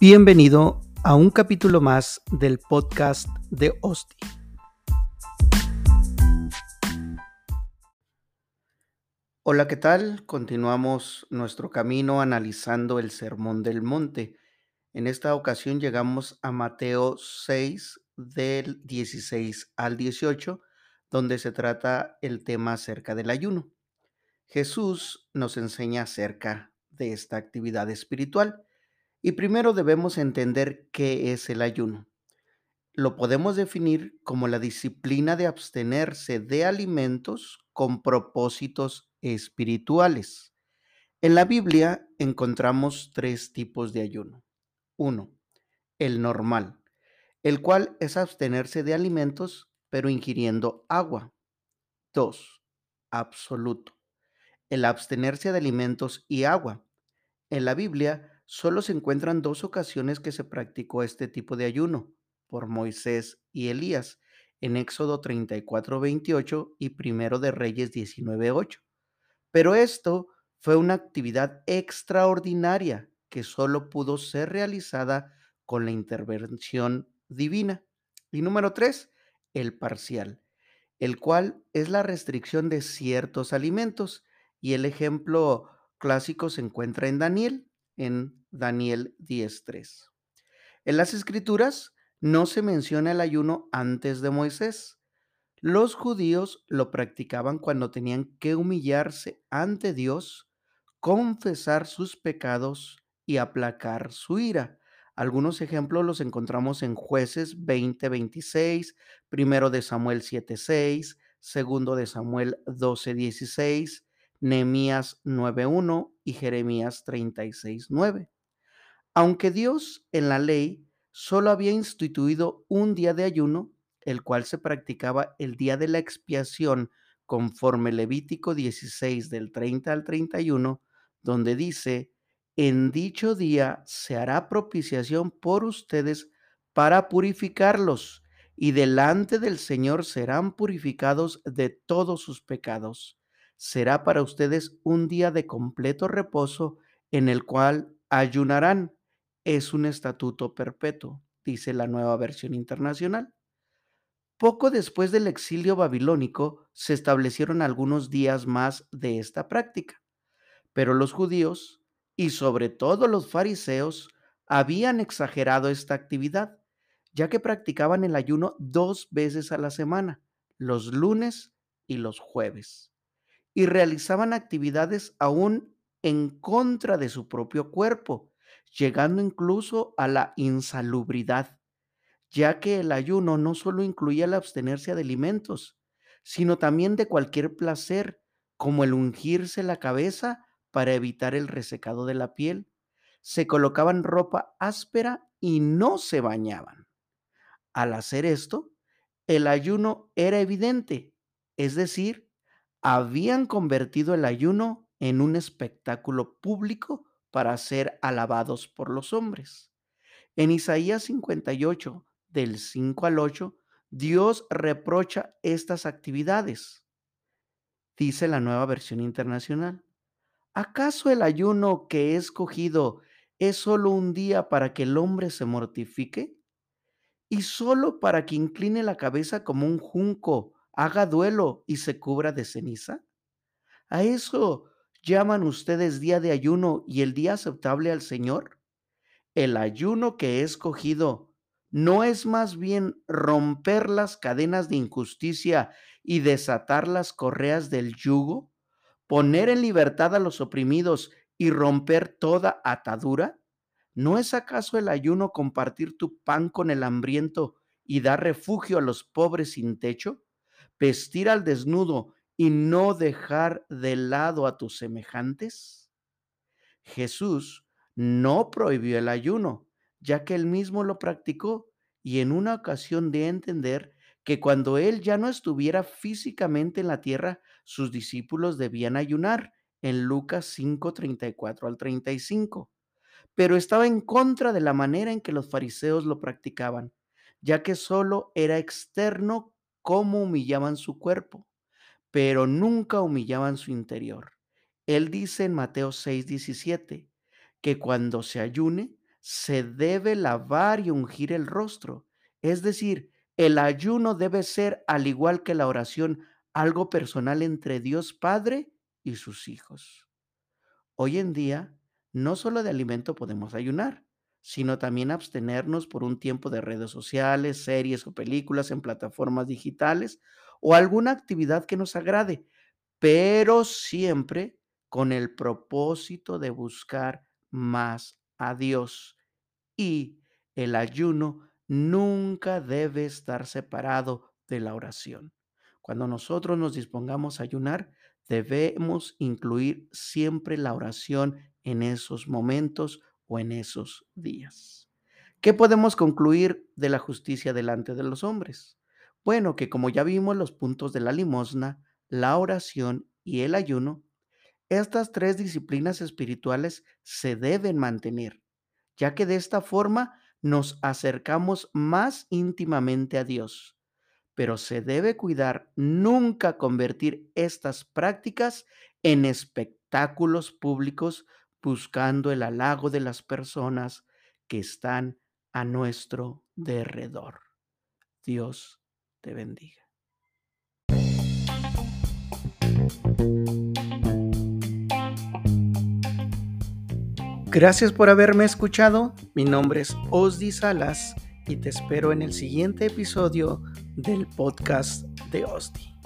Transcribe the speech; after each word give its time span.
Bienvenido 0.00 0.80
a 1.02 1.16
un 1.16 1.30
capítulo 1.30 1.80
más 1.80 2.22
del 2.30 2.60
podcast 2.60 3.28
de 3.50 3.76
Osti. 3.80 4.14
Hola, 9.42 9.66
¿qué 9.66 9.74
tal? 9.74 10.24
Continuamos 10.24 11.26
nuestro 11.30 11.70
camino 11.70 12.20
analizando 12.20 13.00
el 13.00 13.10
Sermón 13.10 13.64
del 13.64 13.82
Monte. 13.82 14.36
En 14.92 15.08
esta 15.08 15.34
ocasión 15.34 15.80
llegamos 15.80 16.38
a 16.42 16.52
Mateo 16.52 17.16
6 17.18 18.00
del 18.14 18.80
16 18.84 19.72
al 19.76 19.96
18, 19.96 20.60
donde 21.10 21.38
se 21.40 21.50
trata 21.50 22.18
el 22.22 22.44
tema 22.44 22.74
acerca 22.74 23.16
del 23.16 23.30
ayuno. 23.30 23.72
Jesús 24.46 25.28
nos 25.34 25.56
enseña 25.56 26.02
acerca 26.02 26.72
de 26.90 27.12
esta 27.12 27.36
actividad 27.36 27.90
espiritual 27.90 28.62
y 29.22 29.32
primero 29.32 29.72
debemos 29.72 30.18
entender 30.18 30.88
qué 30.92 31.32
es 31.32 31.50
el 31.50 31.62
ayuno. 31.62 32.08
Lo 32.92 33.16
podemos 33.16 33.56
definir 33.56 34.18
como 34.24 34.48
la 34.48 34.58
disciplina 34.58 35.36
de 35.36 35.46
abstenerse 35.46 36.40
de 36.40 36.64
alimentos 36.64 37.60
con 37.72 38.02
propósitos 38.02 39.12
espirituales. 39.20 40.52
En 41.20 41.34
la 41.34 41.44
Biblia 41.44 42.08
encontramos 42.18 43.12
tres 43.14 43.52
tipos 43.52 43.92
de 43.92 44.02
ayuno. 44.02 44.44
Uno, 44.96 45.32
el 45.98 46.20
normal, 46.22 46.80
el 47.42 47.60
cual 47.60 47.96
es 48.00 48.16
abstenerse 48.16 48.82
de 48.82 48.94
alimentos 48.94 49.68
pero 49.90 50.08
ingiriendo 50.08 50.84
agua. 50.88 51.32
Dos, 52.12 52.62
absoluto, 53.10 53.96
el 54.70 54.84
abstenerse 54.84 55.52
de 55.52 55.58
alimentos 55.58 56.24
y 56.28 56.44
agua. 56.44 56.84
En 57.50 57.64
la 57.64 57.74
Biblia 57.74 58.37
solo 58.50 58.80
se 58.80 58.92
encuentran 58.92 59.42
dos 59.42 59.62
ocasiones 59.62 60.20
que 60.20 60.32
se 60.32 60.42
practicó 60.42 61.02
este 61.02 61.28
tipo 61.28 61.54
de 61.54 61.66
ayuno, 61.66 62.10
por 62.46 62.66
Moisés 62.66 63.42
y 63.52 63.68
Elías, 63.68 64.20
en 64.62 64.78
Éxodo 64.78 65.20
34, 65.20 66.00
28 66.00 66.74
y 66.78 66.88
Primero 66.88 67.40
de 67.40 67.50
Reyes 67.50 67.92
19, 67.92 68.50
8. 68.50 68.80
Pero 69.50 69.74
esto 69.74 70.28
fue 70.60 70.76
una 70.76 70.94
actividad 70.94 71.62
extraordinaria 71.66 73.10
que 73.28 73.42
solo 73.42 73.90
pudo 73.90 74.16
ser 74.16 74.48
realizada 74.48 75.34
con 75.66 75.84
la 75.84 75.90
intervención 75.90 77.06
divina. 77.28 77.84
Y 78.30 78.40
número 78.40 78.72
tres, 78.72 79.12
el 79.52 79.76
parcial, 79.76 80.40
el 80.98 81.18
cual 81.18 81.62
es 81.74 81.90
la 81.90 82.02
restricción 82.02 82.70
de 82.70 82.80
ciertos 82.80 83.52
alimentos. 83.52 84.24
Y 84.58 84.72
el 84.72 84.86
ejemplo 84.86 85.68
clásico 85.98 86.48
se 86.48 86.62
encuentra 86.62 87.08
en 87.08 87.18
Daniel, 87.18 87.68
en 87.98 88.37
Daniel 88.50 89.14
10.3. 89.18 90.10
En 90.84 90.96
las 90.96 91.14
escrituras 91.14 91.94
no 92.20 92.46
se 92.46 92.62
menciona 92.62 93.12
el 93.12 93.20
ayuno 93.20 93.68
antes 93.72 94.20
de 94.20 94.30
Moisés. 94.30 94.98
Los 95.60 95.94
judíos 95.94 96.64
lo 96.68 96.90
practicaban 96.90 97.58
cuando 97.58 97.90
tenían 97.90 98.36
que 98.38 98.54
humillarse 98.56 99.42
ante 99.50 99.92
Dios, 99.94 100.48
confesar 101.00 101.86
sus 101.86 102.16
pecados 102.16 102.98
y 103.26 103.38
aplacar 103.38 104.12
su 104.12 104.38
ira. 104.38 104.78
Algunos 105.16 105.60
ejemplos 105.60 106.04
los 106.04 106.20
encontramos 106.20 106.82
en 106.82 106.94
Jueces 106.94 107.64
20:26, 107.64 108.94
primero 109.28 109.70
de 109.70 109.82
Samuel 109.82 110.22
7:6, 110.22 111.18
segundo 111.40 111.96
de 111.96 112.06
Samuel 112.06 112.58
12:16, 112.66 114.04
Nehemías 114.40 115.20
9:1 115.24 116.14
y 116.24 116.34
Jeremías 116.34 117.04
36:9. 117.04 118.30
Aunque 119.18 119.50
Dios 119.50 120.06
en 120.12 120.28
la 120.28 120.38
ley 120.38 120.86
solo 121.10 121.50
había 121.50 121.72
instituido 121.72 122.64
un 122.68 122.94
día 122.94 123.14
de 123.14 123.24
ayuno, 123.24 123.72
el 124.00 124.22
cual 124.22 124.44
se 124.44 124.58
practicaba 124.58 125.34
el 125.40 125.56
día 125.56 125.76
de 125.76 125.88
la 125.88 125.98
expiación 125.98 126.92
conforme 127.26 127.90
Levítico 127.90 128.54
16 128.54 129.28
del 129.28 129.50
30 129.50 129.92
al 129.92 130.04
31, 130.04 130.80
donde 131.20 131.56
dice, 131.56 132.12
en 132.54 132.92
dicho 132.92 133.34
día 133.34 133.82
se 133.86 134.14
hará 134.14 134.48
propiciación 134.48 135.32
por 135.32 135.64
ustedes 135.64 136.30
para 136.72 137.08
purificarlos, 137.08 138.22
y 138.54 138.70
delante 138.70 139.40
del 139.40 139.58
Señor 139.58 140.04
serán 140.04 140.52
purificados 140.54 141.42
de 141.44 141.70
todos 141.70 142.22
sus 142.22 142.40
pecados. 142.40 143.18
Será 143.56 144.04
para 144.04 144.22
ustedes 144.22 144.78
un 144.84 145.08
día 145.08 145.32
de 145.32 145.44
completo 145.44 146.06
reposo 146.06 146.76
en 147.10 147.28
el 147.28 147.42
cual 147.42 147.96
ayunarán 148.10 148.92
es 149.48 149.72
un 149.72 149.86
estatuto 149.86 150.54
perpetuo, 150.54 151.22
dice 151.42 151.72
la 151.72 151.86
nueva 151.86 152.14
versión 152.18 152.52
internacional. 152.52 153.32
Poco 154.36 154.70
después 154.70 155.10
del 155.10 155.26
exilio 155.26 155.74
babilónico 155.74 156.66
se 156.74 156.92
establecieron 156.92 157.62
algunos 157.62 158.10
días 158.10 158.46
más 158.46 158.86
de 158.92 159.18
esta 159.18 159.48
práctica, 159.48 160.02
pero 160.74 160.92
los 160.92 161.12
judíos 161.12 161.82
y 162.14 162.28
sobre 162.28 162.68
todo 162.68 163.08
los 163.08 163.30
fariseos 163.30 164.10
habían 164.46 165.00
exagerado 165.00 165.70
esta 165.70 165.94
actividad, 165.94 166.58
ya 167.14 167.30
que 167.30 167.40
practicaban 167.40 168.04
el 168.04 168.16
ayuno 168.16 168.54
dos 168.58 169.08
veces 169.10 169.50
a 169.50 169.56
la 169.56 169.70
semana, 169.70 170.20
los 170.58 170.92
lunes 170.92 171.54
y 171.86 171.96
los 171.96 172.20
jueves, 172.20 172.92
y 173.54 173.64
realizaban 173.64 174.34
actividades 174.34 175.16
aún 175.18 175.74
en 176.02 176.38
contra 176.38 176.98
de 176.98 177.08
su 177.08 177.28
propio 177.28 177.70
cuerpo, 177.70 178.30
llegando 178.76 179.22
incluso 179.22 179.94
a 179.96 180.08
la 180.08 180.32
insalubridad, 180.36 181.58
ya 182.30 182.60
que 182.60 182.80
el 182.80 182.92
ayuno 182.92 183.38
no 183.38 183.54
solo 183.54 183.82
incluía 183.82 184.26
el 184.26 184.34
abstenerse 184.34 184.94
de 184.94 185.02
alimentos, 185.02 185.78
sino 186.22 186.58
también 186.58 186.96
de 186.96 187.08
cualquier 187.08 187.56
placer, 187.56 188.22
como 188.56 188.84
el 188.84 188.92
ungirse 188.94 189.62
la 189.62 189.78
cabeza 189.78 190.44
para 190.70 190.94
evitar 190.94 191.34
el 191.34 191.48
resecado 191.48 192.06
de 192.06 192.14
la 192.14 192.34
piel. 192.34 192.68
Se 193.22 193.46
colocaban 193.46 194.04
ropa 194.04 194.56
áspera 194.58 195.30
y 195.40 195.60
no 195.60 195.98
se 195.98 196.20
bañaban. 196.20 196.88
Al 197.72 197.94
hacer 197.94 198.26
esto, 198.26 198.70
el 199.26 199.46
ayuno 199.46 200.10
era 200.16 200.40
evidente, 200.40 201.14
es 201.56 201.74
decir, 201.74 202.30
habían 202.82 203.46
convertido 203.46 204.14
el 204.14 204.24
ayuno 204.24 204.88
en 205.00 205.20
un 205.20 205.36
espectáculo 205.36 206.38
público 206.40 207.06
para 207.38 207.56
ser 207.56 208.00
alabados 208.02 208.66
por 208.66 208.90
los 208.90 209.12
hombres. 209.12 209.70
En 210.34 210.50
Isaías 210.50 211.04
58, 211.04 212.04
del 212.30 212.58
5 212.58 213.06
al 213.06 213.20
8, 213.20 213.56
Dios 213.90 214.44
reprocha 214.50 215.36
estas 215.44 215.86
actividades. 215.86 216.84
Dice 217.96 218.26
la 218.26 218.40
nueva 218.40 218.66
versión 218.66 218.98
internacional. 218.98 219.84
¿Acaso 220.52 221.10
el 221.10 221.22
ayuno 221.22 221.86
que 221.86 222.10
he 222.10 222.16
escogido 222.16 223.02
es 223.38 223.56
solo 223.56 223.92
un 223.92 224.14
día 224.14 224.48
para 224.48 224.74
que 224.74 224.82
el 224.82 224.96
hombre 224.96 225.30
se 225.30 225.44
mortifique? 225.44 226.36
¿Y 227.28 227.42
solo 227.42 228.00
para 228.00 228.26
que 228.26 228.34
incline 228.34 228.82
la 228.82 228.96
cabeza 228.96 229.44
como 229.44 229.64
un 229.64 229.78
junco, 229.78 230.54
haga 230.72 231.06
duelo 231.06 231.62
y 231.68 231.76
se 231.76 232.00
cubra 232.00 232.32
de 232.32 232.44
ceniza? 232.44 233.04
¿A 233.88 234.02
eso 234.02 234.64
llaman 235.02 235.42
ustedes 235.42 236.00
día 236.00 236.20
de 236.20 236.30
ayuno 236.30 236.84
y 236.86 237.02
el 237.02 237.14
día 237.14 237.34
aceptable 237.34 237.90
al 237.90 238.02
Señor? 238.02 238.58
El 239.34 239.56
ayuno 239.56 240.16
que 240.16 240.40
he 240.40 240.42
escogido 240.42 241.32
no 241.70 242.04
es 242.04 242.26
más 242.26 242.56
bien 242.56 243.02
romper 243.06 243.90
las 243.90 244.16
cadenas 244.16 244.68
de 244.68 244.76
injusticia 244.76 245.70
y 246.02 246.20
desatar 246.20 246.88
las 246.88 247.12
correas 247.12 247.70
del 247.70 247.94
yugo, 247.94 248.50
poner 249.06 249.48
en 249.48 249.60
libertad 249.60 250.14
a 250.14 250.18
los 250.18 250.40
oprimidos 250.40 251.10
y 251.36 251.50
romper 251.50 252.08
toda 252.08 252.60
atadura? 252.64 253.38
¿No 253.94 254.18
es 254.18 254.32
acaso 254.32 254.78
el 254.78 254.88
ayuno 254.88 255.30
compartir 255.30 255.96
tu 255.98 256.18
pan 256.22 256.48
con 256.48 256.70
el 256.70 256.82
hambriento 256.82 257.56
y 257.84 258.00
dar 258.00 258.22
refugio 258.22 258.78
a 258.78 258.82
los 258.82 259.04
pobres 259.04 259.52
sin 259.52 259.78
techo? 259.78 260.22
¿Vestir 260.78 261.28
al 261.28 261.44
desnudo 261.44 262.14
y 262.38 262.50
no 262.50 262.94
dejar 262.94 263.66
de 263.68 263.96
lado 263.96 264.46
a 264.46 264.56
tus 264.58 264.78
semejantes? 264.78 265.90
Jesús 266.84 267.66
no 267.96 268.52
prohibió 268.52 268.96
el 268.96 269.08
ayuno, 269.08 269.66
ya 270.00 270.24
que 270.24 270.36
él 270.36 270.46
mismo 270.46 270.84
lo 270.84 271.00
practicó 271.00 271.68
y 272.04 272.20
en 272.20 272.30
una 272.30 272.54
ocasión 272.54 273.10
de 273.10 273.26
entender 273.26 273.92
que 274.22 274.38
cuando 274.38 274.78
él 274.78 275.00
ya 275.00 275.18
no 275.18 275.28
estuviera 275.28 275.82
físicamente 275.82 276.80
en 276.80 276.86
la 276.86 277.00
tierra, 277.00 277.40
sus 277.64 277.90
discípulos 277.90 278.56
debían 278.56 278.96
ayunar 278.96 279.52
en 279.82 280.04
Lucas 280.04 280.46
5, 280.46 280.94
34 280.94 281.66
al 281.66 281.76
35. 281.76 282.70
Pero 283.34 283.56
estaba 283.56 283.88
en 283.88 284.00
contra 284.00 284.52
de 284.52 284.60
la 284.60 284.74
manera 284.74 285.10
en 285.12 285.20
que 285.20 285.32
los 285.32 285.50
fariseos 285.50 286.06
lo 286.06 286.20
practicaban, 286.20 286.92
ya 287.40 287.64
que 287.64 287.74
solo 287.74 288.30
era 288.36 288.58
externo 288.58 289.54
cómo 289.82 290.22
humillaban 290.22 290.76
su 290.76 291.00
cuerpo 291.00 291.47
pero 292.10 292.46
nunca 292.46 293.00
humillaban 293.00 293.56
su 293.56 293.70
interior. 293.70 294.32
Él 294.86 295.10
dice 295.10 295.44
en 295.44 295.54
Mateo 295.54 295.92
6:17 295.92 297.08
que 297.60 297.78
cuando 297.78 298.22
se 298.22 298.40
ayune, 298.40 298.96
se 299.20 299.62
debe 299.62 300.14
lavar 300.14 300.80
y 300.80 300.90
ungir 300.90 301.32
el 301.32 301.46
rostro. 301.46 302.06
Es 302.40 302.62
decir, 302.62 303.12
el 303.36 303.58
ayuno 303.58 304.14
debe 304.14 304.42
ser, 304.42 304.84
al 304.86 305.06
igual 305.06 305.42
que 305.42 305.54
la 305.54 305.66
oración, 305.66 306.24
algo 306.52 306.90
personal 306.90 307.42
entre 307.42 307.80
Dios 307.80 308.12
Padre 308.12 308.72
y 309.02 309.16
sus 309.16 309.48
hijos. 309.48 310.08
Hoy 310.96 311.18
en 311.18 311.32
día, 311.32 311.76
no 312.12 312.36
solo 312.36 312.62
de 312.62 312.70
alimento 312.70 313.14
podemos 313.14 313.54
ayunar, 313.54 314.07
sino 314.48 314.78
también 314.78 315.10
abstenernos 315.10 315.86
por 315.86 316.02
un 316.02 316.18
tiempo 316.18 316.48
de 316.48 316.62
redes 316.62 316.90
sociales, 316.90 317.62
series 317.64 318.06
o 318.06 318.14
películas 318.14 318.70
en 318.70 318.80
plataformas 318.80 319.46
digitales 319.46 320.22
o 320.62 320.74
alguna 320.74 321.10
actividad 321.10 321.66
que 321.66 321.76
nos 321.76 321.96
agrade, 321.96 322.46
pero 322.98 323.62
siempre 323.64 324.58
con 324.88 325.12
el 325.12 325.34
propósito 325.34 326.38
de 326.38 326.48
buscar 326.48 327.26
más 327.50 328.22
a 328.38 328.54
Dios. 328.54 329.18
Y 329.76 330.22
el 330.56 330.76
ayuno 330.76 331.50
nunca 331.66 332.62
debe 332.62 333.04
estar 333.04 333.46
separado 333.46 334.32
de 334.46 334.60
la 334.60 334.74
oración. 334.74 335.34
Cuando 335.82 336.08
nosotros 336.08 336.56
nos 336.56 336.72
dispongamos 336.72 337.38
a 337.38 337.42
ayunar, 337.42 337.90
debemos 338.30 339.14
incluir 339.18 339.90
siempre 339.92 340.56
la 340.56 340.72
oración 340.72 341.36
en 341.64 341.82
esos 341.82 342.28
momentos 342.28 343.02
o 343.28 343.38
en 343.38 343.52
esos 343.52 344.06
días. 344.14 344.88
¿Qué 345.40 345.54
podemos 345.54 345.94
concluir 345.94 346.68
de 346.74 346.88
la 346.88 346.98
justicia 346.98 347.52
delante 347.52 347.94
de 347.94 348.02
los 348.02 348.24
hombres? 348.24 348.78
Bueno, 349.24 349.54
que 349.54 349.68
como 349.68 349.88
ya 349.88 350.02
vimos 350.02 350.36
los 350.36 350.50
puntos 350.50 350.92
de 350.92 351.00
la 351.00 351.12
limosna, 351.12 351.84
la 352.08 352.36
oración 352.38 353.08
y 353.22 353.42
el 353.42 353.54
ayuno, 353.54 354.02
estas 354.68 355.12
tres 355.12 355.36
disciplinas 355.36 356.00
espirituales 356.00 356.84
se 357.02 357.36
deben 357.36 357.78
mantener, 357.78 358.42
ya 358.96 359.14
que 359.14 359.26
de 359.26 359.36
esta 359.36 359.60
forma 359.60 360.18
nos 360.42 360.78
acercamos 360.82 361.70
más 361.72 362.26
íntimamente 362.30 363.18
a 363.18 363.24
Dios. 363.24 363.76
Pero 364.34 364.56
se 364.56 364.82
debe 364.82 365.16
cuidar 365.16 365.72
nunca 365.74 366.58
convertir 366.58 367.30
estas 367.34 367.84
prácticas 367.84 368.66
en 369.02 369.24
espectáculos 369.24 370.52
públicos 370.52 371.26
buscando 371.62 372.30
el 372.32 372.42
halago 372.42 372.90
de 372.90 373.00
las 373.00 373.22
personas 373.22 374.04
que 374.46 374.58
están 374.58 375.18
a 375.52 375.64
nuestro 375.64 376.44
derredor. 376.54 377.40
Dios 378.24 378.80
te 379.20 379.34
bendiga. 379.34 379.88
Gracias 387.50 387.92
por 387.92 388.10
haberme 388.10 388.44
escuchado. 388.44 389.14
Mi 389.34 389.44
nombre 389.44 389.80
es 389.80 389.96
Osdi 390.10 390.52
Salas 390.52 391.14
y 391.46 391.56
te 391.56 391.70
espero 391.70 392.12
en 392.12 392.22
el 392.22 392.32
siguiente 392.32 392.86
episodio 392.86 393.62
del 393.96 394.26
podcast 394.26 395.04
de 395.30 395.44
Osdi. 395.44 395.97